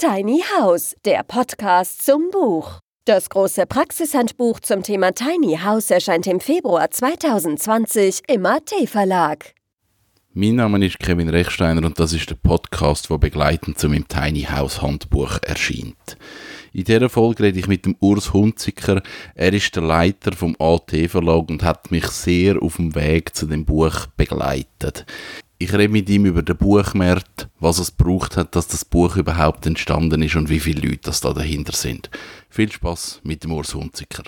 Tiny 0.00 0.44
House, 0.56 0.94
der 1.04 1.24
Podcast 1.24 2.06
zum 2.06 2.30
Buch. 2.30 2.78
Das 3.04 3.28
große 3.30 3.66
Praxishandbuch 3.66 4.60
zum 4.60 4.84
Thema 4.84 5.10
Tiny 5.10 5.58
House 5.64 5.90
erscheint 5.90 6.28
im 6.28 6.38
Februar 6.38 6.88
2020 6.88 8.22
im 8.28 8.46
AT 8.46 8.70
Verlag. 8.86 9.54
Mein 10.32 10.54
Name 10.54 10.86
ist 10.86 11.00
Kevin 11.00 11.28
Rechsteiner 11.28 11.84
und 11.84 11.98
das 11.98 12.12
ist 12.12 12.30
der 12.30 12.36
Podcast, 12.36 13.10
der 13.10 13.18
begleitend 13.18 13.80
zu 13.80 13.88
meinem 13.88 14.06
Tiny 14.06 14.42
House 14.42 14.80
Handbuch 14.80 15.38
erscheint. 15.42 16.16
In 16.72 16.84
dieser 16.84 17.08
Folge 17.08 17.42
rede 17.42 17.58
ich 17.58 17.66
mit 17.66 17.84
dem 17.84 17.96
Urs 17.98 18.32
Hunziker. 18.32 19.02
Er 19.34 19.52
ist 19.52 19.74
der 19.74 19.82
Leiter 19.82 20.30
vom 20.30 20.54
AT 20.60 20.92
Verlag 21.08 21.50
und 21.50 21.64
hat 21.64 21.90
mich 21.90 22.06
sehr 22.06 22.62
auf 22.62 22.76
dem 22.76 22.94
Weg 22.94 23.34
zu 23.34 23.46
dem 23.46 23.64
Buch 23.64 24.06
begleitet. 24.16 25.06
Ich 25.60 25.72
rede 25.72 25.88
mit 25.88 26.08
ihm 26.08 26.24
über 26.24 26.42
den 26.42 26.56
Buchmarkt, 26.56 27.48
was 27.58 27.80
es 27.80 27.90
braucht 27.90 28.36
hat, 28.36 28.54
dass 28.54 28.68
das 28.68 28.84
Buch 28.84 29.16
überhaupt 29.16 29.66
entstanden 29.66 30.22
ist 30.22 30.36
und 30.36 30.48
wie 30.48 30.60
viele 30.60 30.88
Leute 30.88 31.00
das 31.02 31.20
da 31.20 31.32
dahinter 31.32 31.72
sind. 31.72 32.10
Viel 32.48 32.70
Spaß 32.70 33.22
mit 33.24 33.42
dem 33.42 33.50
Urs 33.50 33.74
Hunziker. 33.74 34.22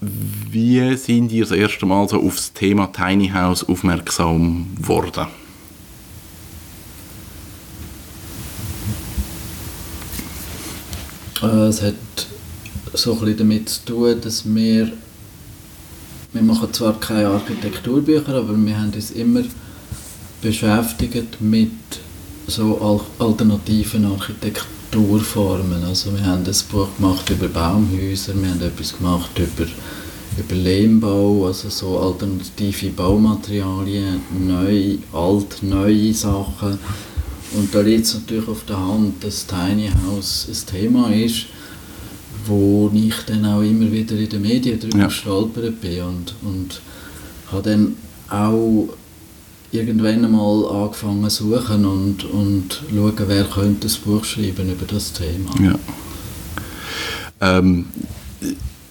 Wie 0.00 0.96
sind 0.96 1.32
ihr 1.32 1.42
das 1.42 1.50
erste 1.50 1.84
Mal 1.84 2.08
so 2.08 2.22
auf 2.22 2.36
das 2.36 2.52
Thema 2.52 2.92
Tiny 2.92 3.30
House 3.30 3.68
aufmerksam 3.68 4.68
geworden? 4.76 5.26
Äh, 11.42 11.46
es 11.46 11.82
hat 11.82 11.94
so 12.92 13.14
ein 13.14 13.18
bisschen 13.18 13.38
damit 13.38 13.68
zu 13.68 13.84
tun, 13.84 14.20
dass 14.20 14.44
wir 14.44 14.92
wir 16.36 16.42
machen 16.42 16.70
zwar 16.70 17.00
keine 17.00 17.28
Architekturbücher, 17.28 18.34
aber 18.34 18.54
wir 18.54 18.78
haben 18.78 18.92
uns 18.92 19.10
immer 19.10 19.42
beschäftigt 20.40 21.40
mit 21.40 21.70
so 22.46 23.02
alternativen 23.18 24.04
Architekturformen. 24.04 25.84
Also 25.84 26.12
wir 26.12 26.24
haben 26.24 26.44
ein 26.44 26.54
Buch 26.70 26.88
gemacht 26.96 27.28
über 27.30 27.48
Baumhäuser, 27.48 28.34
wir 28.40 28.50
haben 28.50 28.62
etwas 28.62 28.96
gemacht 28.96 29.30
über, 29.36 29.68
über 30.38 30.54
Lehmbau, 30.54 31.46
also 31.46 31.68
so 31.68 31.98
alternative 31.98 32.90
Baumaterialien, 32.90 34.20
neu, 34.46 34.98
alt, 35.12 35.62
neue 35.62 36.14
Sachen. 36.14 36.78
Und 37.54 37.74
da 37.74 37.80
liegt 37.80 38.04
es 38.06 38.14
natürlich 38.14 38.48
auf 38.48 38.64
der 38.68 38.78
Hand, 38.78 39.24
dass 39.24 39.46
Tiny 39.46 39.90
House 40.06 40.46
ein 40.48 40.66
Thema 40.66 41.12
ist, 41.12 41.46
wo 42.44 42.90
ich 42.94 43.14
dann 43.26 43.44
auch 43.46 43.62
immer 43.62 43.90
wieder 43.90 44.16
in 44.16 44.28
den 44.28 44.42
Medien 44.42 44.78
drüber 44.78 44.98
ja. 44.98 45.06
gestolpert 45.06 45.80
bin 45.80 46.02
und, 46.02 46.34
und 46.42 46.80
habe 47.50 47.70
dann 47.70 47.96
auch 48.28 48.88
irgendwann 49.76 50.24
einmal 50.24 50.66
angefangen 50.84 51.28
zu 51.30 51.44
suchen 51.44 51.84
und, 51.84 52.24
und 52.24 52.82
schauen, 52.90 53.14
wer 53.26 53.44
könnte 53.44 53.88
ein 53.88 53.94
Buch 54.04 54.24
schreiben 54.24 54.70
über 54.70 54.86
das 54.86 55.12
Thema. 55.12 55.50
Ja. 55.60 55.78
Ähm, 57.40 57.86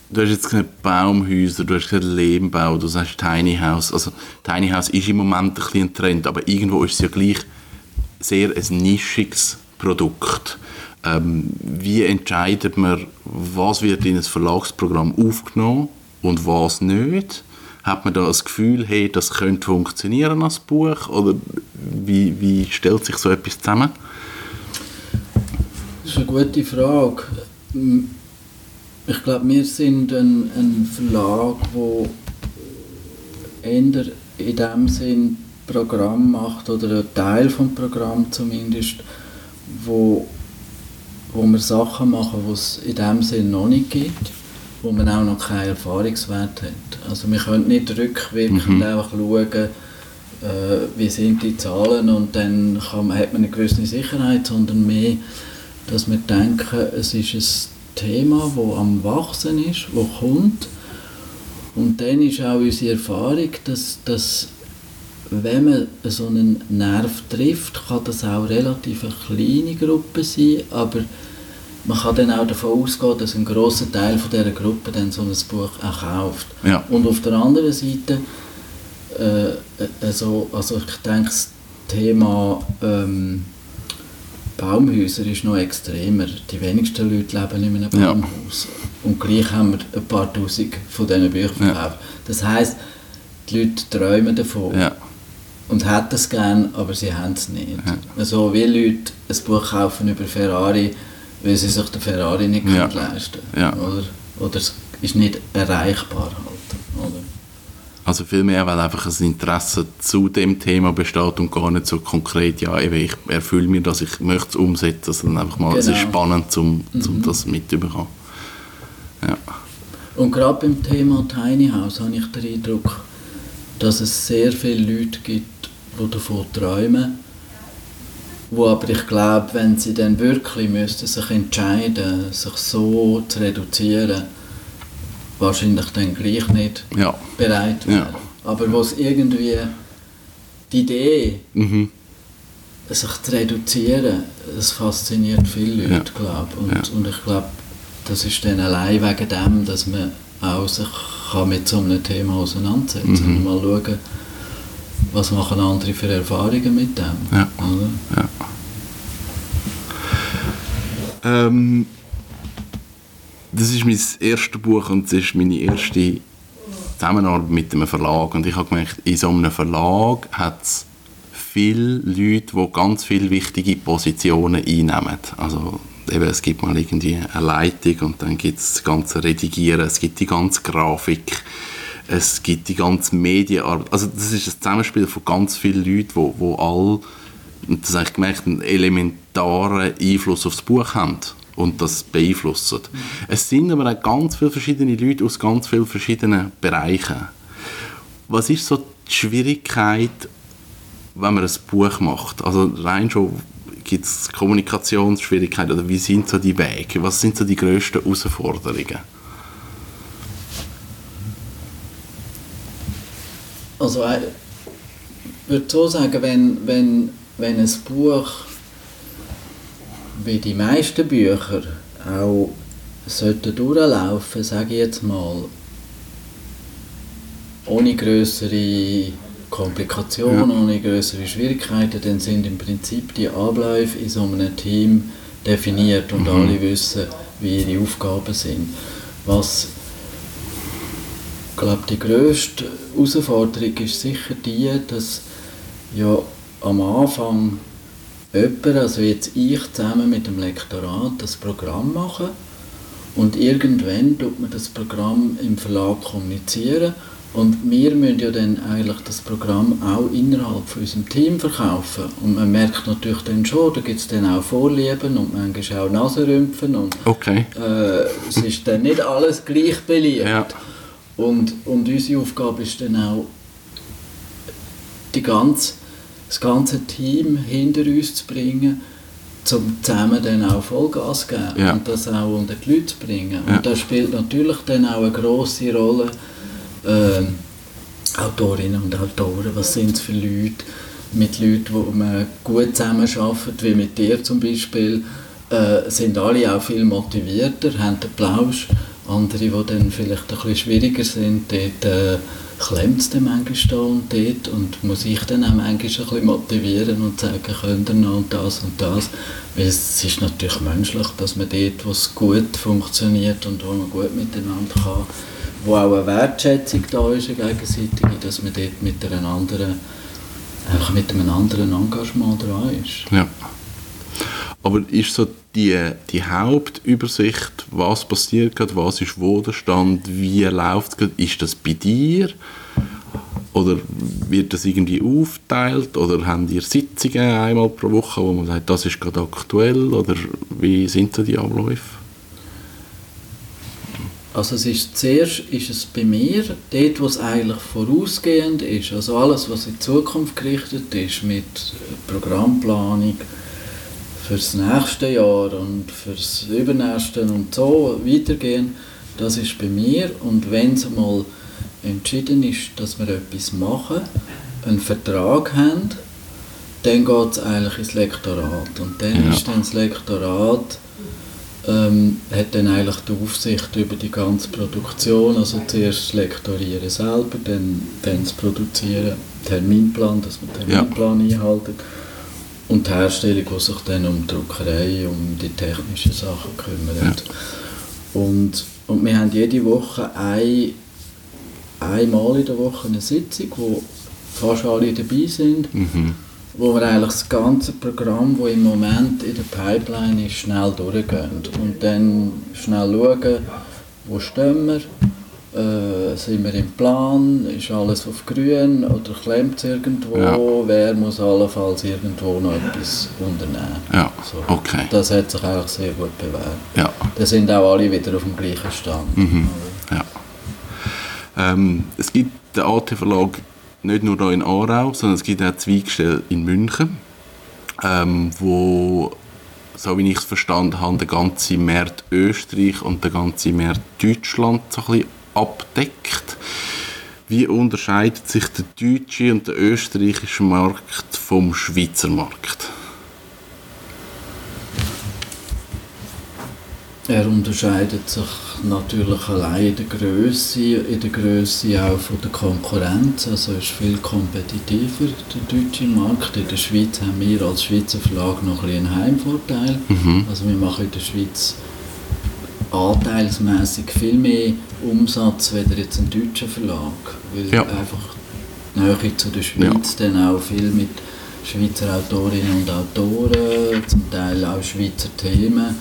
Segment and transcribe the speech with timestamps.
[0.09, 3.91] du hast jetzt gesagt Baumhäuser, du hast gesagt Lehmbau, du sagst Tiny House.
[3.91, 4.11] Also
[4.44, 7.39] Tiny House ist im Moment ein, bisschen Trend, aber irgendwo ist es ja gleich
[8.19, 10.58] sehr ein nischiges Produkt.
[11.03, 15.89] Ähm, wie entscheidet man, was wird in ein Verlagsprogramm aufgenommen
[16.22, 17.44] und was nicht?
[17.86, 21.08] Hat man da das Gefühl, hey, das könnte funktionieren als Buch?
[21.08, 21.36] Oder
[21.73, 23.91] wie, wie stellt sich so etwas zusammen?
[26.03, 27.23] Das ist eine gute Frage.
[29.08, 31.58] Ich glaube, wir sind ein, ein Verlag,
[33.62, 34.06] der eher
[34.40, 35.38] in dem Sinn
[35.68, 38.95] Programm macht, oder ein Teil des Programms zumindest,
[39.84, 40.28] wo
[41.35, 44.31] wo wir Sachen machen, die es in dem Sinne noch nicht gibt,
[44.85, 47.09] wo man auch noch keinen Erfahrungswert hat.
[47.09, 48.84] Also wir können nicht rückwirkend mhm.
[48.84, 49.69] einfach schauen,
[50.41, 54.85] äh, wie sind die Zahlen und dann kann man, hat man eine gewisse Sicherheit, sondern
[54.85, 55.18] mehr,
[55.88, 60.68] dass wir denken, es ist ein Thema, das am Wachsen ist, das kommt
[61.75, 64.50] und dann ist auch unsere Erfahrung, dass, dass
[65.31, 71.00] wenn man so einen Nerv trifft, kann das auch relativ eine kleine Gruppe sein, aber
[71.85, 75.22] man kann dann auch davon ausgehen, dass ein großer Teil von dieser Gruppe dann so
[75.22, 76.47] ein Buch auch kauft.
[76.63, 76.84] Ja.
[76.90, 78.19] Und auf der anderen Seite,
[79.18, 81.50] äh, also, also ich denke, das
[81.88, 83.45] Thema ähm,
[84.57, 86.25] Baumhäuser ist noch extremer.
[86.50, 88.68] Die wenigsten Leute leben in einem Baumhaus.
[88.68, 89.09] Ja.
[89.09, 91.97] Und gleich haben wir ein paar Tausend von diesen Büchern verkauft.
[92.00, 92.07] Ja.
[92.28, 92.78] Das heisst,
[93.50, 94.79] die Leute träumen davon.
[94.79, 94.95] Ja
[95.68, 97.79] und hätten es gerne, aber sie haben es nicht.
[98.18, 100.95] Also wie Leute ein Buch kaufen über Ferrari,
[101.44, 102.88] weil sie sich den Ferrari nicht ja.
[102.88, 103.73] leisten ja.
[103.73, 104.03] oder
[104.40, 107.07] Oder es ist nicht erreichbar halt.
[107.12, 107.19] Oder?
[108.03, 112.62] Also vielmehr, weil einfach ein Interesse zu dem Thema besteht und gar nicht so konkret,
[112.62, 115.79] ja, eben, ich erfülle mir das, ich möchte es umsetzen, sondern einfach mal, genau.
[115.79, 116.09] es ist genau.
[116.09, 117.22] spannend, um, um mhm.
[117.24, 118.07] das mitzubekommen.
[119.28, 119.38] Ja.
[120.18, 123.01] Und gerade beim Thema Tiny House habe ich den Eindruck,
[123.79, 125.69] dass es sehr viele Leute gibt,
[126.00, 127.19] die davon träumen,
[128.55, 134.23] wo aber ich glaube, wenn sie dann wirklich müssten sich entscheiden, sich so zu reduzieren,
[135.39, 137.13] wahrscheinlich dann gleich nicht ja.
[137.38, 137.99] bereit wären.
[137.99, 138.19] Ja.
[138.44, 139.57] Aber wo es irgendwie
[140.71, 141.89] die Idee, mhm.
[142.89, 144.23] sich zu reduzieren,
[144.55, 146.19] das fasziniert viele Leute, ja.
[146.19, 146.95] glaube und, ja.
[146.95, 147.47] und ich glaube,
[148.07, 150.11] das ist dann allein wegen dem, dass man
[150.41, 150.88] auch sich
[151.31, 153.38] kann mit so einem Thema auseinandersetzen mhm.
[153.38, 153.99] und mal schauen,
[155.13, 157.05] was machen andere für Erfahrungen mit dem.
[157.31, 157.47] Ja.
[158.14, 158.14] ja.
[161.25, 161.88] Ähm,
[163.51, 166.22] das ist mein erstes Buch und das ist meine erste
[166.94, 168.36] Zusammenarbeit mit einem Verlag.
[168.36, 170.86] Und ich habe gemerkt, in so einem Verlag hat es
[171.31, 175.18] viele Leute, die ganz viele wichtige Positionen einnehmen.
[175.38, 175.80] Also
[176.12, 180.00] eben, es gibt mal irgendwie eine Leitung und dann gibt es das ganze Redigieren, es
[180.00, 181.42] gibt die ganze Grafik,
[182.07, 183.92] es gibt die ganze Medienarbeit.
[183.92, 187.00] Also das ist ein Zusammenspiel von ganz vielen Leuten, wo, wo all,
[187.68, 188.62] und das habe ich gemerkt, einen
[189.35, 191.19] elementaren Einfluss aufs Buch haben
[191.55, 192.81] und das beeinflussen.
[193.27, 197.27] Es sind aber auch ganz viele verschiedene Leute aus ganz vielen verschiedenen Bereichen.
[198.27, 198.77] Was ist so
[199.07, 200.29] die Schwierigkeit,
[201.15, 202.43] wenn man ein Buch macht?
[202.43, 203.41] Also rein schon
[203.85, 207.03] Gibt es Kommunikationsschwierigkeiten oder wie sind so die Wege?
[207.03, 208.97] Was sind so die grössten Herausforderungen?
[213.77, 218.27] Also ich würde so sagen, wenn, wenn, wenn ein Buch
[220.23, 221.62] wie die meisten Bücher
[222.06, 222.50] auch
[223.07, 225.45] sollte durchlaufen, sage ich jetzt mal,
[227.67, 229.12] ohne größere
[229.50, 230.57] Komplikationen, ja.
[230.57, 235.12] ohne größere Schwierigkeiten, dann sind im Prinzip die Abläufe in so einem Team
[235.45, 236.29] definiert und mhm.
[236.29, 237.06] alle wissen,
[237.39, 238.69] wie ihre Aufgaben sind.
[239.25, 239.68] Was
[241.51, 245.21] ich glaube, die grösste Herausforderung ist sicher die, dass
[245.95, 246.18] ja
[246.61, 247.59] am Anfang
[248.35, 252.29] jemand, also jetzt ich zusammen mit dem Lektorat, das Programm machen
[253.15, 256.93] und irgendwann tut man das Programm im Verlag kommunizieren
[257.35, 262.05] und wir müssen ja dann eigentlich das Programm auch innerhalb von unserem Team verkaufen.
[262.23, 265.91] Und man merkt natürlich dann schon, da gibt es dann auch Vorlieben und manchmal auch
[265.91, 266.75] Nasenrümpfen.
[266.75, 267.45] Und okay.
[267.59, 270.25] äh, es ist dann nicht alles gleich beliebt.
[270.25, 270.47] Ja.
[271.17, 273.25] Und, und unsere Aufgabe ist dann auch,
[275.13, 275.73] die ganze,
[276.27, 278.81] das ganze Team hinter uns zu bringen,
[279.51, 281.74] um zusammen dann auch Vollgas zu geben ja.
[281.74, 283.44] und das auch unter die Leute zu bringen.
[283.48, 283.57] Ja.
[283.57, 286.10] Und da spielt natürlich dann auch eine grosse Rolle
[286.83, 287.24] äh,
[288.19, 290.63] Autorinnen und Autoren, was sind es für Leute,
[291.13, 295.04] mit Leuten, wo man gut zusammenarbeitet, wie mit dir zum Beispiel,
[295.50, 298.68] äh, sind alle auch viel motivierter, haben den Plausch
[299.07, 302.18] andere, die dann vielleicht ein bisschen schwieriger sind, dort äh,
[302.60, 306.25] klemmt es dann manchmal da und dort und muss ich dann auch manchmal ein bisschen
[306.25, 309.10] motivieren und sagen, könnt ihr noch und das und das.
[309.56, 313.90] Weil es ist natürlich menschlich, dass man dort, wo es gut funktioniert und wo man
[313.90, 315.06] gut miteinander kann,
[315.63, 319.80] wo auch eine Wertschätzung da ist, eine gegenseitige, dass man dort mit, einer anderen,
[320.72, 323.12] einfach mit einem anderen Engagement dran ist.
[323.12, 323.28] Ja.
[324.65, 330.44] Aber ist so die, die Hauptübersicht, was passiert gerade, was ist wo der Stand, wie
[330.45, 332.31] läuft es ist das bei dir?
[333.53, 333.77] Oder
[334.27, 335.95] wird das irgendwie aufteilt?
[335.95, 339.94] Oder haben ihr Sitzungen einmal pro Woche, wo man sagt, das ist gerade aktuell?
[339.94, 340.15] Oder
[340.59, 342.00] wie sind so die Abläufe?
[344.33, 349.15] Also es ist, zuerst ist es bei mir, dort wo es eigentlich vorausgehend ist, also
[349.15, 351.45] alles was in die Zukunft gerichtet ist mit
[352.07, 353.15] Programmplanung,
[354.27, 358.75] fürs nächste Jahr und fürs übernächste und so weitergehen,
[359.18, 360.12] das ist bei mir.
[360.22, 361.25] Und wenn es mal
[361.83, 364.01] entschieden ist, dass wir etwas machen,
[364.66, 365.89] einen Vertrag haben,
[366.83, 368.80] dann geht es eigentlich ins Lektorat.
[368.80, 369.31] Und dann ja.
[369.31, 370.78] ist dann das Lektorat
[371.68, 377.38] ähm, hat dann eigentlich die Aufsicht über die ganze Produktion, also zuerst das Lektorieren selber,
[377.44, 381.38] dann, dann das Produzieren, Terminplan, dass man den Terminplan ja.
[381.38, 381.75] einhalten
[382.67, 387.23] und die Herstellung, die sich dann um die Druckerei, um die technischen Sachen kümmert.
[387.25, 388.21] Ja.
[388.21, 390.73] Und, und wir haben jede Woche ein,
[391.79, 393.83] einmal in der Woche eine Sitzung, wo
[394.33, 396.15] fast alle dabei sind, mhm.
[396.57, 401.44] wo wir eigentlich das ganze Programm, das im Moment in der Pipeline ist, schnell durchgehen
[401.61, 403.38] und dann schnell schauen,
[404.06, 404.81] wo stehen wir,
[405.56, 410.38] äh, sind wir im Plan, ist alles auf grün oder klemmt es irgendwo, ja.
[410.68, 413.78] wer muss allenfalls irgendwo noch etwas unternehmen.
[413.94, 414.44] Ja, so.
[414.54, 414.86] okay.
[414.90, 416.57] Das hat sich eigentlich sehr gut bewährt.
[416.75, 416.92] Ja.
[417.16, 419.18] Da sind auch alle wieder auf dem gleichen Stand.
[419.18, 419.50] Mhm.
[419.92, 420.06] Ja.
[421.38, 423.40] Ähm, es gibt den AT-Verlag
[423.83, 426.97] nicht nur hier in Aarau, sondern es gibt auch Zweigstellen in München,
[427.83, 429.12] ähm, wo
[429.78, 434.62] so wie ich es verstanden habe, der ganze Markt Österreich und der ganze Markt Deutschland
[434.69, 436.37] so ein bisschen abdeckt.
[437.27, 442.69] Wie unterscheidet sich der deutsche und der österreichische Markt vom Schweizer Markt?
[447.07, 448.23] Er unterscheidet sich
[448.63, 453.27] natürlich allein in der Größe, in der Größe auch von der Konkurrenz.
[453.27, 456.35] Also ist viel kompetitiver der deutsche Markt.
[456.35, 459.80] In der Schweiz haben wir als Schweizer Verlag noch ein einen Heimvorteil.
[459.87, 460.25] Mhm.
[460.27, 461.56] Also wir machen in der Schweiz
[462.75, 464.53] anteilsmäßig viel mehr
[464.83, 467.63] Umsatz als jetzt ein deutscher Verlag, weil ja.
[467.63, 468.15] einfach
[468.75, 470.07] Nähe zu der Schweiz ja.
[470.07, 470.89] dann auch viel mit
[471.44, 475.75] Schweizer Autorinnen und Autoren, zum Teil auch Schweizer Themen.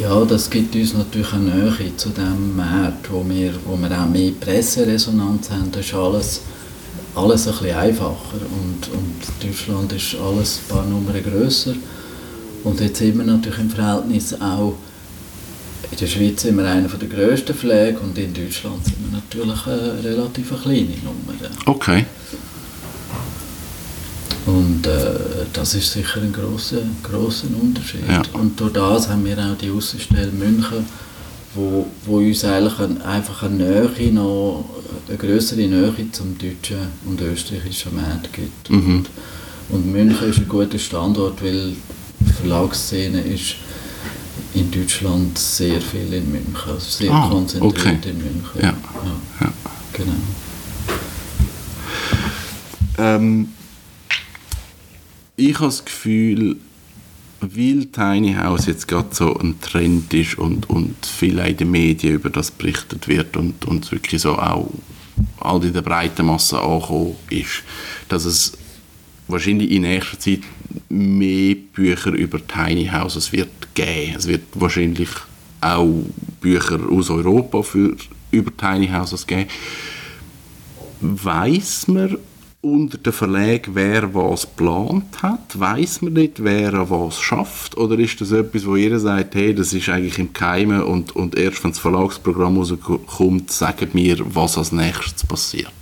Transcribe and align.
Ja, 0.00 0.24
das 0.24 0.48
gibt 0.48 0.74
uns 0.74 0.94
natürlich 0.94 1.32
eine 1.34 1.50
Nähe 1.50 1.96
zu 1.96 2.08
dem 2.10 2.56
Markt, 2.56 3.12
wo 3.12 3.24
wir, 3.28 3.52
wo 3.66 3.76
wir 3.76 3.90
auch 3.90 4.08
mehr 4.08 4.32
Presseresonanz 4.40 5.50
haben. 5.50 5.70
Das 5.70 5.84
ist 5.84 5.94
alles, 5.94 6.40
alles 7.14 7.46
ein 7.46 7.52
bisschen 7.52 7.76
einfacher 7.76 8.40
und, 8.40 8.88
und 8.94 9.20
Deutschland 9.42 9.92
ist 9.92 10.14
alles 10.14 10.60
ein 10.60 10.74
paar 10.74 10.86
Nummern 10.86 11.22
grösser. 11.22 11.74
Und 12.64 12.80
jetzt 12.80 12.98
sind 12.98 13.18
wir 13.18 13.24
natürlich 13.24 13.58
im 13.58 13.70
Verhältnis 13.70 14.32
auch 14.40 14.76
in 15.90 15.98
der 15.98 16.06
Schweiz 16.06 16.42
sind 16.42 16.56
wir 16.56 16.64
einer 16.64 16.88
der 16.88 17.08
grössten 17.08 17.54
Pflege 17.54 17.98
und 18.00 18.16
in 18.16 18.32
Deutschland 18.32 18.84
sind 18.84 18.96
wir 19.00 19.18
natürlich 19.18 19.66
eine 19.66 20.04
relativ 20.04 20.62
kleine 20.62 20.96
Nummer. 21.02 21.34
Okay. 21.66 22.06
Und 24.46 24.86
äh, 24.86 25.14
das 25.52 25.74
ist 25.74 25.92
sicher 25.92 26.20
ein 26.20 26.32
großer 26.32 26.78
großer 27.02 27.46
Unterschied. 27.60 28.08
Ja. 28.08 28.22
Und 28.32 28.58
durch 28.58 28.72
das 28.72 29.08
haben 29.08 29.24
wir 29.24 29.38
auch 29.38 29.56
die 29.56 29.70
Außenstelle 29.70 30.32
München, 30.32 30.84
wo, 31.54 31.86
wo 32.04 32.16
uns 32.16 32.44
eigentlich 32.44 32.78
ein, 32.80 33.00
einfach 33.02 33.44
eine 33.44 33.56
Nähe 33.56 34.12
noch, 34.12 34.64
eine 35.08 35.16
größere 35.16 35.60
Nähe 35.60 35.92
zum 36.10 36.36
deutschen 36.38 36.88
und 37.04 37.20
österreichischen 37.20 37.94
Markt 37.94 38.32
gibt. 38.32 38.70
Mhm. 38.70 38.96
Und, 38.96 39.10
und 39.68 39.92
München 39.92 40.28
ist 40.28 40.38
ein 40.38 40.48
guter 40.48 40.78
Standort, 40.78 41.42
weil 41.42 41.74
die 42.20 42.32
Verlagsszene 42.32 43.20
ist 43.20 43.56
in 44.54 44.70
Deutschland 44.70 45.38
sehr 45.38 45.80
viel 45.80 46.12
in 46.12 46.30
München, 46.30 46.56
also 46.66 46.78
sehr 46.80 47.10
Ah, 47.10 47.28
konzentriert 47.28 47.78
okay. 47.78 48.10
in 48.10 48.18
München. 48.18 48.60
Ja. 48.60 48.74
Ja. 49.40 49.52
Genau. 49.92 50.12
Ähm, 52.98 53.48
ich 55.36 55.54
habe 55.54 55.66
das 55.66 55.84
Gefühl, 55.84 56.56
weil 57.40 57.86
Tiny 57.86 58.34
House 58.34 58.66
jetzt 58.66 58.86
gerade 58.86 59.08
so 59.12 59.34
ein 59.38 59.60
Trend 59.60 60.12
ist 60.14 60.38
und, 60.38 60.68
und 60.70 60.94
viel 61.04 61.38
in 61.38 61.56
den 61.56 61.70
Medien 61.70 62.14
über 62.14 62.30
das 62.30 62.50
berichtet 62.50 63.08
wird 63.08 63.36
und, 63.36 63.64
und 63.64 63.84
es 63.84 63.92
wirklich 63.92 64.22
so 64.22 64.38
auch 64.38 64.70
all 65.40 65.64
in 65.64 65.72
der 65.72 65.82
breiten 65.82 66.26
Masse 66.26 66.60
angekommen 66.60 67.16
ist, 67.30 67.62
dass 68.08 68.24
es 68.24 68.52
wahrscheinlich 69.28 69.70
in 69.70 69.82
nächster 69.82 70.18
Zeit 70.18 70.40
mehr 70.88 71.56
Bücher 71.72 72.12
über 72.12 72.38
Tiny 72.46 72.88
Houses 72.92 73.32
wird 73.32 73.74
geben. 73.74 74.14
Es 74.16 74.26
wird 74.26 74.42
wahrscheinlich 74.54 75.08
auch 75.60 76.04
Bücher 76.40 76.80
aus 76.90 77.10
Europa 77.10 77.62
für, 77.62 77.96
über 78.30 78.56
Tiny 78.56 78.88
Houses 78.88 79.26
geben. 79.26 79.48
Weiß 81.00 81.88
man 81.88 82.18
unter 82.62 82.96
den 82.96 83.12
Verlagen, 83.12 83.74
wer 83.74 84.14
was 84.14 84.42
geplant 84.42 85.20
hat? 85.20 85.58
Weiß 85.58 86.00
man 86.02 86.12
nicht, 86.12 86.44
wer 86.44 86.74
an 86.74 86.90
was 86.90 87.20
schafft? 87.20 87.76
Oder 87.76 87.98
ist 87.98 88.20
das 88.20 88.30
etwas, 88.30 88.64
wo 88.64 88.76
jeder 88.76 89.00
sagt, 89.00 89.34
hey, 89.34 89.52
das 89.52 89.72
ist 89.72 89.88
eigentlich 89.88 90.18
im 90.18 90.32
Keimen 90.32 90.82
und, 90.82 91.14
und 91.16 91.36
erst 91.36 91.62
wenn 91.64 91.72
das 91.72 91.80
Verlagsprogramm 91.80 92.58
rauskommt, 92.58 93.50
sagen 93.50 93.88
wir, 93.92 94.18
was 94.34 94.56
als 94.56 94.70
nächstes 94.70 95.26
passiert? 95.26 95.72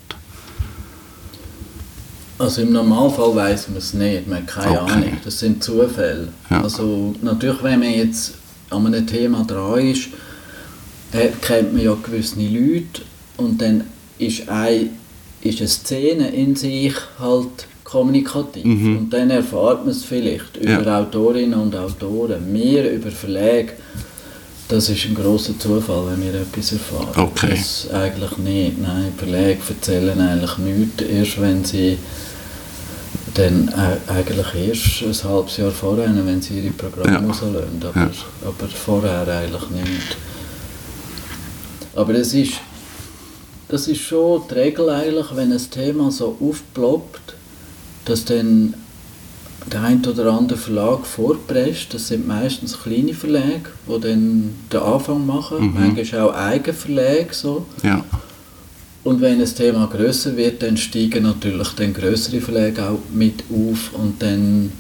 Also 2.41 2.63
im 2.63 2.73
Normalfall 2.73 3.35
weiß 3.37 3.69
man 3.69 3.77
es 3.79 3.93
nicht, 3.95 4.27
man 4.27 4.39
hat 4.39 4.47
keine 4.47 4.81
Okay. 4.83 4.93
Ahnung, 4.93 5.13
das 5.25 5.39
sind 5.41 5.63
Zufälle. 5.63 6.29
Ja. 6.49 6.63
Also 6.63 7.15
natürlich, 7.23 7.63
wenn 7.63 7.81
man 7.81 7.93
jetzt 7.93 8.33
an 8.71 8.87
einem 8.87 9.07
Thema 9.07 9.45
dran 9.45 9.87
ist, 9.87 10.09
äh, 11.13 11.29
kennt 11.43 11.75
man 11.75 11.83
ja 11.85 11.95
gewisse 12.03 12.37
Leute 12.41 13.03
und 13.37 13.61
dann 13.61 13.85
ist, 14.19 14.49
ein, 14.49 14.91
ist 15.43 15.59
eine 15.61 15.69
Szene 15.69 16.29
in 16.31 16.57
sich 16.57 16.95
halt 17.19 17.67
kommunikativ 17.85 18.65
und 18.65 19.11
dann 19.11 19.31
erfahrt 19.31 19.81
man 19.85 19.91
es 19.91 20.05
vielleicht 20.05 20.57
über 20.57 20.79
Mhm. 20.81 20.85
Ja. 20.87 21.01
Autorinnen 21.01 21.61
und 21.61 21.75
Autoren, 21.77 22.51
mehr 22.53 22.91
über 22.95 23.11
Verlage. 23.11 23.73
Das 24.69 24.89
ist 24.89 25.05
ein 25.07 25.17
großer 25.17 25.59
Zufall, 25.59 26.05
wenn 26.13 26.23
wir 26.23 26.41
etwas 26.41 26.73
erfahren. 26.73 27.09
Okay. 27.17 27.51
Das 27.51 27.89
eigentlich 27.93 28.37
nicht. 28.39 28.81
Nein, 28.81 29.13
Verlage 29.17 29.59
erzählen 29.69 30.21
eigentlich 30.21 30.59
nichts, 30.59 31.03
erst 31.03 31.41
wenn 31.41 31.65
sie 31.65 31.99
dann 33.41 33.69
äh, 33.69 34.11
eigentlich 34.13 35.03
erst 35.03 35.25
ein 35.25 35.31
halbes 35.31 35.57
Jahr 35.57 35.71
vorher, 35.71 36.11
wenn 36.27 36.43
sie 36.43 36.59
ihre 36.61 36.73
Programme 36.73 37.13
Ja. 37.13 37.19
rauslassen. 37.27 37.83
Aber, 37.83 38.01
Ja. 38.01 38.11
aber 38.47 38.69
vorher 38.69 39.27
eigentlich 39.29 39.71
nicht. 39.71 40.17
Aber 41.95 42.15
es 42.15 42.35
ist, 42.35 42.55
das 43.69 43.89
ist 43.89 44.01
schon 44.03 44.43
die 44.51 44.55
Regel 44.55 44.89
eigentlich, 44.91 45.27
wenn 45.35 45.53
ein 45.53 45.71
Thema 45.71 46.11
so 46.11 46.37
aufploppt, 46.41 47.35
dass 48.05 48.25
dann 48.25 48.75
der 49.71 49.83
ein 49.83 50.05
oder 50.07 50.33
andere 50.33 50.59
Verlag 50.59 51.07
vorpresst. 51.07 51.93
Das 51.95 52.09
sind 52.09 52.27
meistens 52.27 52.79
kleine 52.83 53.15
Verlage, 53.15 53.71
die 53.87 54.01
dann 54.01 54.55
den 54.73 54.81
Anfang 54.81 55.27
machen. 55.27 55.73
Mhm. 55.75 55.95
Manchmal 55.97 56.21
auch 56.23 56.35
Eigenverlage. 56.35 57.29
So. 57.33 57.67
Ja, 57.83 58.05
Und 59.03 59.21
wenn 59.23 59.39
das 59.41 59.55
Thema 59.55 59.87
größer 59.87 60.37
wird, 60.37 60.63
dann 60.63 60.77
steigen 60.77 61.23
natürlich 61.23 61.69
dann 61.75 61.95
größere 61.95 62.41
Verlage 62.41 62.83
auch 62.85 62.99
mit 63.13 63.45
auf 63.51 63.93
und 63.95 64.21
dann 64.23 64.71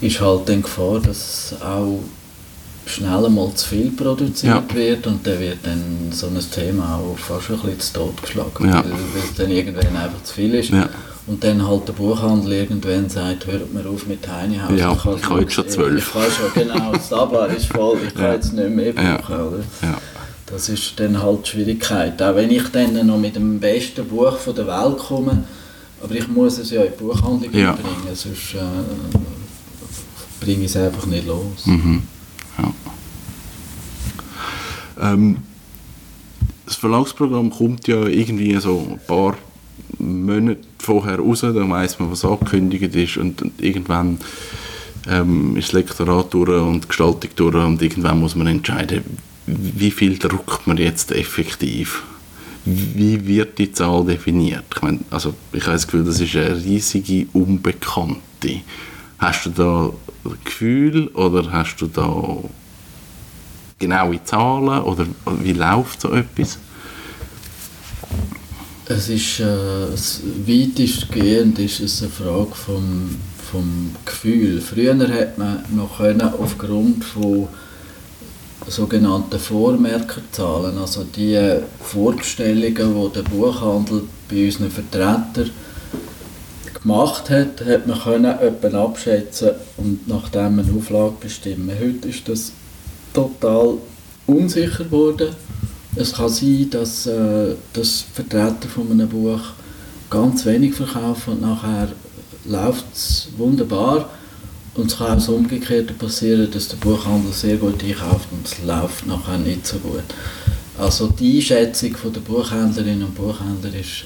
ist 0.00 0.20
halt 0.20 0.48
dann 0.48 0.62
Gefahr, 0.62 1.00
dass 1.00 1.54
auch 1.60 2.00
schnell 2.86 3.26
einmal 3.26 3.52
zu 3.54 3.68
viel 3.68 3.90
produziert 3.90 4.54
Ja. 4.70 4.74
wird 4.74 5.06
und 5.06 5.24
dann 5.26 5.38
wird 5.38 5.58
dann 5.62 5.82
so 6.10 6.26
ein 6.26 6.38
Thema 6.52 6.96
auch 6.98 7.18
fast 7.18 7.50
ein 7.50 7.56
bisschen 7.58 7.80
zu 7.80 7.92
Tod 7.92 8.22
geschlagen, 8.22 8.68
Ja. 8.68 8.82
weil, 8.84 8.92
es 9.30 9.36
dann 9.36 9.50
irgendwann 9.50 9.96
einfach 9.96 10.22
zu 10.24 10.34
viel 10.34 10.54
ist. 10.54 10.70
Ja. 10.70 10.88
Und 11.26 11.44
dann 11.44 11.68
halt 11.68 11.86
der 11.86 11.92
Buchhandel 11.92 12.52
irgendwann 12.54 13.08
sagt, 13.10 13.46
hört 13.46 13.72
mir 13.74 13.86
auf 13.86 14.06
mit 14.06 14.20
Tiny 14.22 14.56
House. 14.58 14.80
Ja, 14.80 14.94
kann 14.94 15.16
ich 15.16 15.28
habe 15.28 15.40
jetzt 15.42 15.52
schon 15.52 15.68
zwölf. 15.68 16.06
Ich 16.06 16.12
kann 16.12 16.22
schon, 16.30 16.62
genau, 16.68 16.92
das 16.92 17.08
Tabak 17.10 17.54
ist 17.56 17.66
voll, 17.66 17.98
ich 18.06 18.14
kann 18.14 18.32
jetzt 18.32 18.52
nicht 18.54 18.70
mehr 18.70 18.92
buchen. 18.92 19.34
Oder? 19.34 19.64
Das 20.50 20.68
ist 20.68 20.98
dann 20.98 21.22
halt 21.22 21.44
die 21.46 21.50
Schwierigkeit. 21.50 22.20
Auch 22.22 22.34
wenn 22.34 22.50
ich 22.50 22.68
dann 22.72 23.06
noch 23.06 23.18
mit 23.18 23.36
dem 23.36 23.60
besten 23.60 24.06
Buch 24.06 24.36
von 24.38 24.54
der 24.54 24.66
Welt 24.66 24.98
komme, 24.98 25.44
aber 26.02 26.14
ich 26.14 26.28
muss 26.28 26.58
es 26.58 26.70
ja 26.70 26.82
in 26.84 26.92
die 26.92 27.02
Buchhandlung 27.02 27.52
Ja. 27.52 27.72
bringen, 27.72 28.14
sonst 28.14 28.54
äh, 28.54 28.58
bringe 30.40 30.64
ich 30.64 30.70
es 30.70 30.76
einfach 30.76 31.06
nicht 31.06 31.26
los. 31.26 31.66
Mhm. 31.66 32.02
ja. 32.58 32.72
Ähm, 35.12 35.38
das 36.66 36.76
Verlagsprogramm 36.76 37.50
kommt 37.50 37.88
ja 37.88 38.06
irgendwie 38.06 38.56
so 38.60 38.86
ein 38.90 39.00
paar 39.06 39.36
Monate 39.98 40.60
vorher 40.78 41.18
raus, 41.18 41.40
dann 41.40 41.70
weiß 41.70 41.98
man, 41.98 42.10
was 42.10 42.24
angekündigt 42.24 42.94
ist 42.94 43.16
und, 43.16 43.42
und 43.42 43.52
irgendwann 43.60 44.18
ähm, 45.08 45.56
ist 45.56 45.68
das 45.68 45.72
Lektorat 45.72 46.32
durch 46.34 46.50
und 46.50 46.84
die 46.84 46.88
Gestaltung 46.88 47.30
durch 47.36 47.54
und 47.54 47.82
irgendwann 47.82 48.20
muss 48.20 48.34
man 48.36 48.46
entscheiden, 48.48 49.02
wie 49.48 49.90
viel 49.90 50.18
druckt 50.18 50.66
man 50.66 50.76
jetzt 50.76 51.12
effektiv. 51.12 52.02
Wie 52.64 53.26
wird 53.26 53.58
die 53.58 53.72
Zahl 53.72 54.04
definiert? 54.04 54.64
Ich, 54.74 54.82
meine, 54.82 54.98
also 55.10 55.32
ich 55.52 55.62
habe 55.62 55.72
das 55.72 55.86
Gefühl, 55.86 56.04
das 56.04 56.20
ist 56.20 56.36
eine 56.36 56.54
riesige 56.56 57.26
Unbekannte. 57.32 58.60
Hast 59.18 59.46
du 59.46 59.50
da 59.50 59.90
Gefühl 60.44 61.08
oder 61.08 61.50
hast 61.50 61.76
du 61.80 61.86
da 61.86 62.36
genaue 63.78 64.22
Zahlen 64.24 64.82
oder 64.82 65.06
wie 65.42 65.52
läuft 65.52 66.00
so 66.02 66.12
etwas? 66.12 66.58
Es 68.86 69.08
ist 69.08 69.40
äh, 69.40 69.84
es- 69.94 70.22
weitestgehend 70.46 71.58
ist 71.58 71.80
es 71.80 72.02
eine 72.02 72.10
Frage 72.10 72.54
vom, 72.54 73.16
vom 73.50 73.90
Gefühl. 74.04 74.60
Früher 74.60 74.96
hat 75.08 75.38
man 75.38 75.62
noch 75.74 75.98
können 75.98 76.22
aufgrund 76.22 77.04
von 77.04 77.48
sogenannten 78.66 79.38
Vormerkerzahlen, 79.38 80.76
also 80.78 81.04
die 81.04 81.38
Vorbestellungen, 81.80 82.74
die 82.74 83.12
der 83.14 83.22
Buchhandel 83.22 84.02
bei 84.28 84.46
unseren 84.46 84.70
Vertretern 84.70 85.50
gemacht 86.80 87.30
hat, 87.30 87.64
hat 87.64 87.86
man 87.86 87.98
können 87.98 88.38
etwa 88.38 88.84
abschätzen 88.84 89.50
und 89.76 90.06
nach 90.08 90.28
dem 90.28 90.58
eine 90.58 90.64
Auflage 90.76 91.14
bestimmen. 91.20 91.70
Heute 91.70 92.08
ist 92.08 92.28
das 92.28 92.52
total 93.12 93.78
unsicher 94.26 94.84
geworden. 94.84 95.34
Es 95.96 96.12
kann 96.12 96.28
sein, 96.28 96.68
dass, 96.70 97.06
äh, 97.06 97.54
dass 97.72 98.04
Vertreter 98.12 98.68
von 98.72 98.90
einem 98.90 99.08
Buch 99.08 99.40
ganz 100.10 100.44
wenig 100.46 100.74
verkaufen 100.74 101.34
und 101.34 101.42
nachher 101.42 101.88
läuft 102.44 102.84
es 102.94 103.28
wunderbar. 103.36 104.08
Und 104.78 104.92
es 104.92 104.96
kann 104.98 105.08
auch 105.08 105.14
das 105.14 105.28
Umgekehrte 105.28 105.92
passieren, 105.92 106.48
dass 106.52 106.68
der 106.68 106.76
Buchhandel 106.76 107.32
sehr 107.32 107.56
gut 107.56 107.82
einkauft 107.82 108.28
und 108.30 108.46
es 108.46 108.64
läuft 108.64 109.06
nachher 109.06 109.38
nicht 109.38 109.66
so 109.66 109.76
gut. 109.78 110.04
Also 110.78 111.08
die 111.08 111.38
Einschätzung 111.38 111.96
von 111.96 112.12
der 112.12 112.20
Buchhändlerinnen 112.20 113.02
und 113.04 113.14
Buchhändler 113.16 113.74
ist 113.74 114.04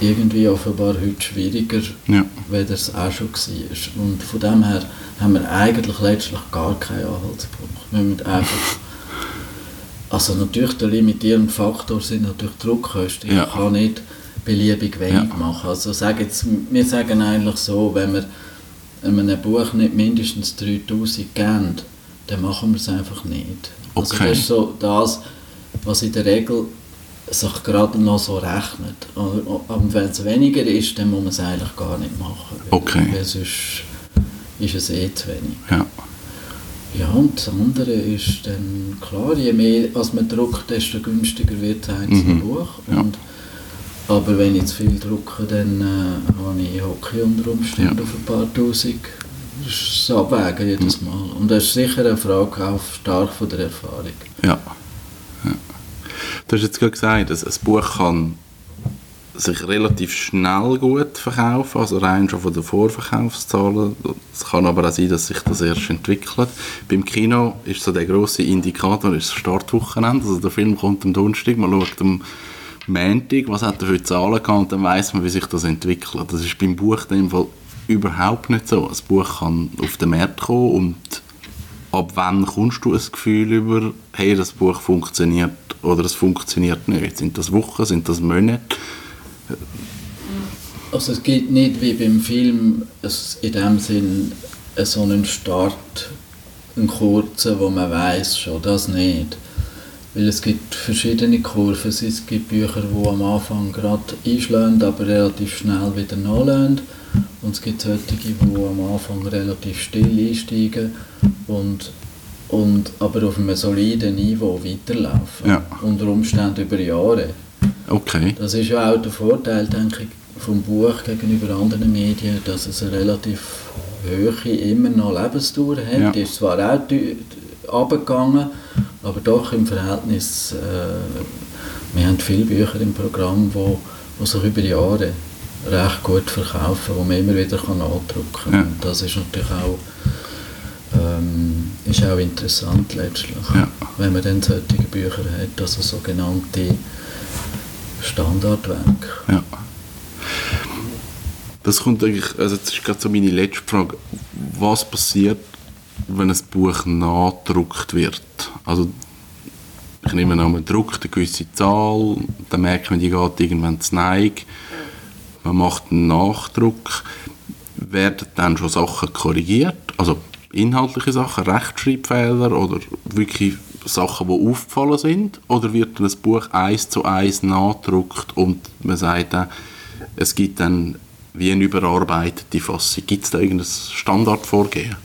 irgendwie 0.00 0.46
offenbar 0.48 0.94
heute 0.94 1.20
schwieriger, 1.20 1.80
Ja. 2.06 2.24
weder 2.48 2.74
es 2.74 2.94
auch 2.94 3.10
schon 3.10 3.28
war. 3.32 4.02
Und 4.04 4.22
von 4.22 4.40
dem 4.40 4.62
her 4.64 4.82
haben 5.20 5.34
wir 5.34 5.50
eigentlich 5.50 5.98
letztlich 6.00 6.40
gar 6.52 6.78
keinen 6.78 7.04
Anhaltspunkt. 7.06 7.76
Wir 7.90 8.00
müssen 8.00 8.26
einfach 8.26 8.76
also 10.10 10.34
natürlich 10.34 10.76
der 10.76 10.88
limitierende 10.88 11.50
Faktor 11.50 11.98
sind 12.00 12.22
natürlich 12.22 12.54
Druckkosten. 12.58 13.30
Ich 13.30 13.36
Ja. 13.36 13.46
kann 13.46 13.72
nicht 13.72 14.02
beliebig 14.44 15.00
wenig 15.00 15.14
Ja. 15.30 15.36
machen. 15.36 15.70
Also 15.70 15.92
sagen 15.94 16.18
jetzt, 16.20 16.44
wir 16.70 16.84
sagen 16.84 17.22
eigentlich 17.22 17.56
so, 17.56 17.92
wenn 17.94 18.12
wir 18.12 18.24
einem 19.04 19.40
Buch 19.40 19.72
nicht 19.72 19.94
mindestens 19.94 20.54
3000 20.56 21.34
geben, 21.34 21.74
dann 22.26 22.42
machen 22.42 22.70
wir 22.72 22.76
es 22.76 22.88
einfach 22.88 23.24
nicht. 23.24 23.70
Also 23.94 24.14
Okay. 24.14 24.28
das 24.30 24.38
ist 24.38 24.46
so 24.46 24.74
das, 24.78 25.20
was 25.84 26.02
in 26.02 26.12
der 26.12 26.24
Regel 26.24 26.64
sich 27.30 27.62
gerade 27.62 27.98
noch 28.00 28.18
so 28.18 28.36
rechnet. 28.38 28.96
Und 29.14 29.94
wenn 29.94 30.04
es 30.04 30.24
weniger 30.24 30.62
ist, 30.62 30.98
dann 30.98 31.10
muss 31.10 31.20
man 31.20 31.28
es 31.28 31.40
eigentlich 31.40 31.76
gar 31.76 31.98
nicht 31.98 32.18
machen. 32.18 32.56
Weil- 32.70 32.78
Okay. 32.78 33.06
Weil 33.12 33.24
sonst 33.24 33.82
ist 34.60 34.74
es 34.74 34.90
eh 34.90 35.10
zu 35.14 35.28
wenig. 35.28 35.56
Ja. 35.70 35.86
Ja, 36.98 37.08
und 37.08 37.38
das 37.38 37.48
andere 37.48 37.90
ist 37.90 38.40
dann 38.46 38.98
klar, 39.00 39.34
je 39.36 39.52
mehr 39.54 39.88
als 39.94 40.12
man 40.12 40.28
druckt, 40.28 40.68
desto 40.68 41.00
günstiger 41.00 41.58
wird 41.60 41.88
das 41.88 42.00
einzelne 42.00 42.34
Mhm. 42.34 42.40
Buch. 42.40 42.68
Ja. 42.90 43.04
Aber 44.12 44.36
wenn 44.36 44.56
ich 44.56 44.66
zu 44.66 44.76
viel 44.76 44.98
drucke, 44.98 45.44
dann 45.44 45.80
äh, 45.80 46.42
habe 46.44 46.60
ich 46.60 46.82
Hockey 46.82 47.22
unter 47.22 47.50
Umständen 47.50 47.96
ja. 47.96 48.02
auf 48.02 48.14
ein 48.14 48.24
paar 48.26 48.52
Tausend. 48.52 49.00
Das 49.64 49.72
ist 49.72 50.08
das 50.08 50.16
Abwägen 50.16 50.68
jedes 50.68 51.00
mhm. 51.00 51.08
Mal. 51.08 51.30
Und 51.38 51.50
das 51.50 51.64
ist 51.64 51.72
sicher 51.72 52.04
eine 52.04 52.16
Frage 52.18 52.62
auch 52.62 52.80
stark 53.00 53.32
von 53.32 53.48
der 53.48 53.60
Erfahrung. 53.60 54.12
Ja. 54.42 54.60
ja. 55.44 55.52
Du 56.46 56.56
hast 56.56 56.62
jetzt 56.62 56.78
gerade 56.78 56.90
gesagt, 56.90 57.30
dass 57.30 57.42
ein 57.42 57.64
Buch 57.64 57.96
kann 57.96 58.34
sich 59.34 59.66
relativ 59.66 60.12
schnell 60.12 60.76
gut 60.78 61.16
verkaufen, 61.16 61.80
also 61.80 61.96
rein 61.96 62.28
schon 62.28 62.40
von 62.40 62.52
den 62.52 62.62
Vorverkaufszahlen. 62.62 63.96
Es 64.34 64.44
kann 64.44 64.66
aber 64.66 64.86
auch 64.86 64.92
sein, 64.92 65.08
dass 65.08 65.28
sich 65.28 65.38
das 65.40 65.62
erst 65.62 65.88
entwickelt. 65.88 66.50
Beim 66.86 67.02
Kino 67.02 67.54
ist 67.64 67.82
so 67.82 67.92
der 67.92 68.04
große 68.04 68.42
Indikator 68.42 69.14
ist 69.14 69.30
das 69.30 69.38
Startwochenende, 69.38 70.26
also 70.26 70.38
der 70.38 70.50
Film 70.50 70.76
kommt 70.76 71.06
am 71.06 71.14
Donnerstag, 71.14 71.56
man 71.56 71.70
schaut 71.70 72.00
am 72.00 72.20
Montag, 72.86 73.48
was 73.48 73.62
hat 73.62 73.80
er 73.82 73.88
für 73.88 74.02
Zahlen 74.02 74.42
gehabt 74.42 74.72
dann 74.72 74.82
weiß 74.82 75.14
man, 75.14 75.24
wie 75.24 75.28
sich 75.28 75.46
das 75.46 75.64
entwickelt. 75.64 76.32
Das 76.32 76.44
ist 76.44 76.58
beim 76.58 76.74
Buch 76.74 77.06
in 77.10 77.16
dem 77.16 77.30
Fall 77.30 77.46
überhaupt 77.86 78.50
nicht 78.50 78.68
so. 78.68 78.88
Das 78.88 79.02
Buch 79.02 79.40
kann 79.40 79.70
auf 79.80 79.96
den 79.96 80.10
Markt 80.10 80.40
kommen 80.40 80.72
und 80.72 81.22
ab 81.92 82.12
wann 82.14 82.46
kommst 82.46 82.84
du 82.84 82.92
ein 82.92 83.00
Gefühl 83.12 83.52
über, 83.52 83.92
hey, 84.12 84.34
das 84.34 84.52
Buch 84.52 84.80
funktioniert 84.80 85.52
oder 85.82 86.04
es 86.04 86.14
funktioniert 86.14 86.88
nicht? 86.88 87.18
Sind 87.18 87.38
das 87.38 87.52
Wochen, 87.52 87.84
sind 87.84 88.08
das 88.08 88.20
Monate? 88.20 88.60
Also 90.90 91.12
es 91.12 91.22
gibt 91.22 91.50
nicht 91.50 91.80
wie 91.80 91.94
beim 91.94 92.20
Film 92.20 92.82
in 93.42 93.52
dem 93.52 93.78
Sinn 93.78 94.32
so 94.76 95.02
einen 95.02 95.24
Start, 95.24 96.10
einen 96.76 96.86
kurzen, 96.86 97.58
wo 97.58 97.70
man 97.70 97.90
weiß 97.90 98.38
schon, 98.38 98.60
das 98.62 98.88
nicht. 98.88 99.36
Weil 100.14 100.28
es 100.28 100.42
gibt 100.42 100.74
verschiedene 100.74 101.40
Kurven. 101.40 101.88
Es 101.88 102.26
gibt 102.26 102.48
Bücher, 102.48 102.82
die 102.82 103.08
am 103.08 103.22
Anfang 103.22 103.72
gerade 103.72 104.02
einschlagen, 104.26 104.82
aber 104.82 105.06
relativ 105.06 105.58
schnell 105.58 105.92
wieder 105.96 106.16
nachlösen. 106.16 106.80
Und 107.40 107.54
es 107.54 107.62
gibt 107.62 107.82
solche, 107.82 108.00
die 108.16 108.34
am 108.56 108.92
Anfang 108.92 109.26
relativ 109.26 109.80
still 109.80 110.28
einsteigen 110.28 110.92
und, 111.46 111.90
und 112.48 112.92
aber 113.00 113.26
auf 113.28 113.38
einem 113.38 113.56
soliden 113.56 114.14
Niveau 114.14 114.60
weiterlaufen. 114.62 115.48
Ja. 115.48 115.64
Unter 115.82 116.06
Umständen 116.06 116.62
über 116.62 116.78
Jahre. 116.78 117.30
Okay. 117.88 118.34
Das 118.38 118.54
ist 118.54 118.68
ja 118.68 118.92
auch 118.92 119.00
der 119.00 119.10
Vorteil, 119.10 119.66
denke 119.66 120.04
ich, 120.04 120.08
vom 120.42 120.62
Buch 120.62 121.02
gegenüber 121.04 121.54
anderen 121.54 121.90
Medien, 121.92 122.38
dass 122.44 122.66
es 122.66 122.82
eine 122.82 122.92
relativ 122.92 123.40
hohe, 124.04 124.52
immer 124.52 124.90
noch 124.90 125.12
Lebensdauer 125.12 125.78
hat. 125.78 126.00
Ja. 126.00 126.10
Die 126.10 126.20
ist 126.20 126.36
zwar 126.36 126.58
auch 126.58 127.82
abgegangen, 127.82 128.50
aber 129.02 129.20
doch 129.20 129.52
im 129.52 129.66
Verhältnis, 129.66 130.52
äh, 130.52 131.96
wir 131.96 132.06
haben 132.06 132.18
viele 132.18 132.44
Bücher 132.44 132.80
im 132.80 132.94
Programm, 132.94 133.50
wo, 133.52 133.80
wo 134.18 134.24
sich 134.24 134.42
über 134.44 134.60
Jahre 134.60 135.12
recht 135.66 136.02
gut 136.02 136.30
verkaufen, 136.30 136.94
wo 136.96 137.04
man 137.04 137.18
immer 137.18 137.34
wieder 137.36 137.58
kann 137.58 137.78
nachdrucken 137.78 138.32
kann. 138.44 138.52
Ja. 138.52 138.66
Das 138.80 139.02
ist 139.02 139.16
natürlich 139.16 139.50
auch, 139.50 139.78
ähm, 140.98 141.70
ist 141.84 142.04
auch 142.04 142.18
interessant 142.18 142.94
letztlich, 142.94 143.36
ja. 143.54 143.68
wenn 143.98 144.12
man 144.12 144.22
dann 144.22 144.42
solche 144.42 144.62
Bücher 144.90 145.24
hat, 145.38 145.60
also 145.60 145.82
sogenannte 145.82 146.74
Standardwerke. 148.02 149.08
Ja. 149.28 149.42
Das 151.62 151.80
kommt 151.80 152.02
eigentlich, 152.02 152.38
also 152.38 152.56
das 152.56 152.74
ist 152.74 152.84
gerade 152.84 153.00
so 153.00 153.08
meine 153.08 153.30
letzte 153.30 153.62
Frage. 153.64 153.96
Was 154.58 154.88
passiert, 154.88 155.38
wenn 156.08 156.30
ein 156.30 156.38
Buch 156.50 156.84
nachgedruckt 156.86 157.94
wird? 157.94 158.22
Also 158.64 158.88
ich 160.04 160.12
nehme 160.12 160.32
an, 160.42 160.52
man 160.52 160.64
druckt 160.64 161.02
eine 161.02 161.10
gewisse 161.10 161.50
Zahl, 161.52 162.16
dann 162.50 162.60
merkt 162.62 162.90
man, 162.90 162.98
die 162.98 163.10
geht 163.10 163.40
irgendwann 163.40 163.80
zu 163.80 163.94
Neig. 163.94 164.44
Man 165.44 165.56
macht 165.56 165.84
einen 165.90 166.08
Nachdruck. 166.08 167.04
Werden 167.76 168.28
dann 168.34 168.56
schon 168.56 168.68
Sachen 168.68 169.12
korrigiert? 169.12 169.76
Also 169.96 170.18
inhaltliche 170.52 171.12
Sachen, 171.12 171.44
Rechtschreibfehler 171.44 172.52
oder 172.52 172.80
wirklich 173.04 173.54
Sachen, 173.84 174.28
die 174.28 174.50
aufgefallen 174.50 174.98
sind? 174.98 175.40
Oder 175.48 175.72
wird 175.72 175.98
das 175.98 176.16
Buch 176.16 176.48
eins 176.50 176.88
zu 176.88 177.04
eins 177.04 177.42
nachgedruckt 177.42 178.36
und 178.36 178.60
man 178.82 178.96
sagt 178.96 179.32
dann, 179.32 179.48
es 180.16 180.34
gibt 180.34 180.60
dann 180.60 180.96
wie 181.34 181.52
eine 181.52 181.64
überarbeitete 181.64 182.60
Fassung? 182.60 183.04
Gibt 183.06 183.24
es 183.24 183.30
da 183.30 183.38
irgendein 183.38 183.66
Standardvorgehen? 183.66 184.96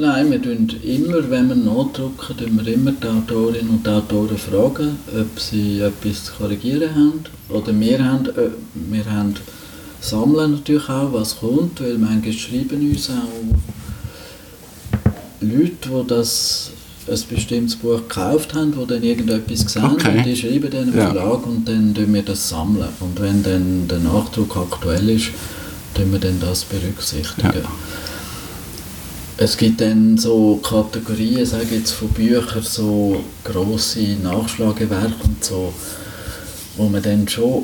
Nein, 0.00 0.30
wir 0.30 0.40
tun 0.40 0.68
immer, 0.84 1.28
wenn 1.28 1.48
wir 1.48 1.56
nachdrucken, 1.56 2.36
tun 2.36 2.60
wir 2.62 2.72
immer 2.72 2.92
die 2.92 3.08
Autorinnen 3.08 3.68
und 3.68 3.88
Autoren 3.88 4.38
fragen, 4.38 4.96
ob 5.12 5.40
sie 5.40 5.80
etwas 5.80 6.26
zu 6.26 6.34
korrigieren 6.34 6.94
haben. 6.94 7.24
Oder 7.48 7.72
wir 7.80 8.04
haben, 8.04 8.26
äh, 8.26 8.50
wir 8.74 9.04
haben 9.10 9.34
sammeln 10.00 10.52
natürlich 10.52 10.88
auch, 10.88 11.12
was 11.12 11.40
kommt, 11.40 11.80
weil 11.80 11.98
manchmal 11.98 12.32
schreiben 12.32 12.88
uns 12.92 13.10
auch 13.10 13.56
Leute, 15.40 15.72
die 15.82 16.06
das 16.06 16.70
ein 17.08 17.20
bestimmtes 17.28 17.74
Buch 17.74 17.96
gekauft 17.96 18.54
haben, 18.54 18.70
die 18.70 18.86
dann 18.86 19.02
irgendetwas 19.02 19.66
gesehen 19.66 19.84
okay. 19.84 20.18
haben, 20.18 20.22
die 20.22 20.36
schreiben 20.36 20.70
dann 20.70 20.92
im 20.92 20.96
ja. 20.96 21.06
Verlag 21.06 21.44
und 21.44 21.68
dann 21.68 21.92
tun 21.92 22.14
wir 22.14 22.22
das 22.22 22.48
sammeln. 22.48 22.86
Und 23.00 23.20
wenn 23.20 23.42
dann 23.42 23.88
der 23.88 23.98
Nachdruck 23.98 24.56
aktuell 24.58 25.08
ist, 25.08 25.30
tun 25.96 26.12
wir 26.12 26.20
dann 26.20 26.38
das 26.38 26.62
berücksichtigen. 26.62 27.52
Ja. 27.52 28.07
Es 29.40 29.56
gibt 29.56 29.80
dann 29.80 30.18
so 30.18 30.56
Kategorien, 30.56 31.46
sage 31.46 31.76
jetzt 31.76 31.92
von 31.92 32.08
Büchern, 32.08 32.60
so 32.60 33.22
grosse 33.44 34.16
Nachschlagewerke 34.20 35.14
und 35.24 35.44
so, 35.44 35.72
wo 36.76 36.88
man 36.88 37.00
dann 37.00 37.28
schon 37.28 37.62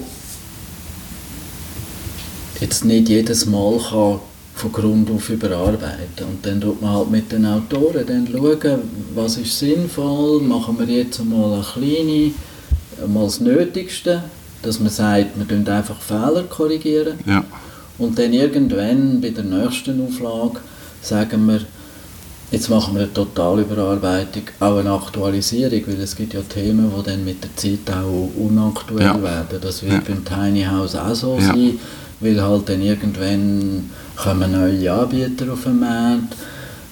jetzt 2.60 2.84
nicht 2.84 3.08
jedes 3.08 3.46
Mal 3.46 3.76
kann 3.90 4.20
von 4.54 4.70
Grund 4.70 5.10
auf 5.10 5.28
überarbeiten. 5.28 6.28
Und 6.28 6.46
dann 6.46 6.62
schaut 6.62 6.80
man 6.80 6.92
halt 6.92 7.10
mit 7.10 7.32
den 7.32 7.44
Autoren 7.44 8.06
dann 8.06 8.28
schauen, 8.30 8.82
was 9.12 9.36
ist 9.36 9.58
sinnvoll, 9.58 10.42
machen 10.42 10.78
wir 10.78 10.86
jetzt 10.86 11.18
einmal 11.18 11.54
eine 11.54 11.64
kleine, 11.64 12.30
einmal 13.02 13.24
das 13.24 13.40
Nötigste, 13.40 14.22
dass 14.62 14.78
man 14.78 14.90
sagt, 14.90 15.36
wir 15.36 15.74
einfach 15.74 16.00
Fehler 16.00 16.44
korrigieren. 16.44 17.18
Ja. 17.26 17.44
Und 17.98 18.16
dann 18.16 18.32
irgendwann 18.32 19.20
bei 19.20 19.30
der 19.30 19.42
nächsten 19.42 20.06
Auflage 20.06 20.60
sagen 21.04 21.46
wir, 21.46 21.60
jetzt 22.50 22.70
machen 22.70 22.94
wir 22.94 23.02
eine 23.02 23.12
Totalüberarbeitung, 23.12 24.44
auch 24.60 24.78
eine 24.78 24.92
Aktualisierung, 24.92 25.82
weil 25.86 26.00
es 26.00 26.16
gibt 26.16 26.34
ja 26.34 26.40
Themen, 26.42 26.90
die 26.96 27.02
dann 27.02 27.24
mit 27.24 27.42
der 27.42 27.54
Zeit 27.56 27.94
auch 27.94 28.30
unaktuell 28.36 29.06
ja. 29.06 29.22
werden. 29.22 29.58
Das 29.60 29.82
wird 29.82 29.92
ja. 29.92 30.02
beim 30.06 30.24
Tiny 30.24 30.64
House 30.64 30.94
auch 30.94 31.14
so 31.14 31.36
ja. 31.38 31.46
sein, 31.46 31.78
weil 32.20 32.40
halt 32.40 32.68
dann 32.68 32.80
irgendwann 32.80 33.90
kommen 34.16 34.52
neue 34.52 34.92
Anbieter 34.92 35.52
auf 35.52 35.64
den 35.64 35.80
Markt. 35.80 36.36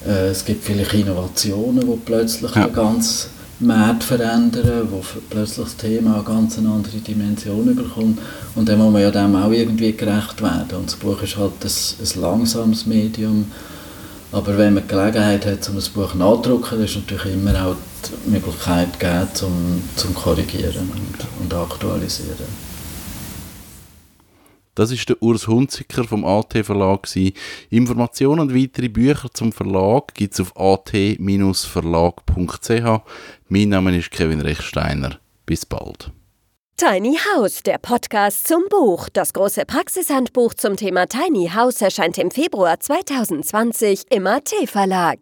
Äh, 0.05 0.29
es 0.29 0.43
gibt 0.43 0.63
vielleicht 0.63 0.93
Innovationen, 0.93 1.79
die 1.79 1.99
plötzlich 2.05 2.53
ja. 2.55 2.67
ganzen 2.67 3.29
Markt 3.59 4.03
verändern, 4.03 4.87
wo 4.91 5.01
plötzlich 5.29 5.65
das 5.65 5.77
Thema 5.77 6.15
eine 6.15 6.23
ganz 6.23 6.57
andere 6.57 6.97
Dimension 6.97 7.75
bekommt. 7.75 8.19
Und 8.55 8.67
dann 8.67 8.79
muss 8.79 8.91
man 8.91 9.01
ja 9.01 9.11
dem 9.11 9.35
auch 9.35 9.51
irgendwie 9.51 9.93
gerecht 9.93 10.41
werden. 10.41 10.77
Und 10.79 10.87
das 10.87 10.95
Buch 10.95 11.21
ist 11.21 11.37
halt 11.37 11.53
ein, 11.63 11.69
ein 11.69 12.21
langsames 12.21 12.85
Medium. 12.85 13.45
Aber 14.33 14.57
wenn 14.57 14.73
man 14.73 14.83
die 14.83 14.89
Gelegenheit 14.89 15.45
hat, 15.45 15.69
um 15.69 15.77
ein 15.77 15.83
Buch 15.93 16.15
nachzudrucken, 16.15 16.83
ist 16.83 16.95
natürlich 16.95 17.35
immer 17.35 17.67
auch 17.67 17.75
die 18.25 18.31
Möglichkeit 18.31 18.99
gegeben, 18.99 19.27
zum, 19.33 19.83
zum 19.95 20.15
Korrigieren 20.15 20.89
und, 20.89 21.27
und 21.39 21.53
Aktualisieren. 21.53 22.73
Das 24.73 24.89
ist 24.89 25.07
der 25.07 25.21
Urs 25.21 25.47
Hunziker 25.47 26.03
vom 26.03 26.25
AT 26.25 26.65
Verlag. 26.65 27.07
Informationen 27.69 28.39
und 28.39 28.55
weitere 28.55 28.89
Bücher 28.89 29.29
zum 29.31 29.51
Verlag 29.51 30.15
gibt 30.15 30.33
es 30.33 30.39
auf 30.39 30.57
at-verlag.ch. 30.57 31.21
Mein 33.49 33.69
Name 33.69 33.95
ist 33.95 34.09
Kevin 34.09 34.41
Rechsteiner. 34.41 35.19
Bis 35.45 35.63
bald. 35.63 36.11
Tiny 36.75 37.17
House, 37.35 37.61
der 37.61 37.77
Podcast 37.77 38.47
zum 38.47 38.63
Buch. 38.67 39.07
Das 39.13 39.31
große 39.33 39.63
Praxishandbuch 39.65 40.55
zum 40.55 40.75
Thema 40.75 41.05
Tiny 41.05 41.51
House 41.53 41.81
erscheint 41.81 42.17
im 42.17 42.31
Februar 42.31 42.79
2020 42.79 44.05
im 44.09 44.25
AT 44.25 44.49
Verlag. 44.65 45.19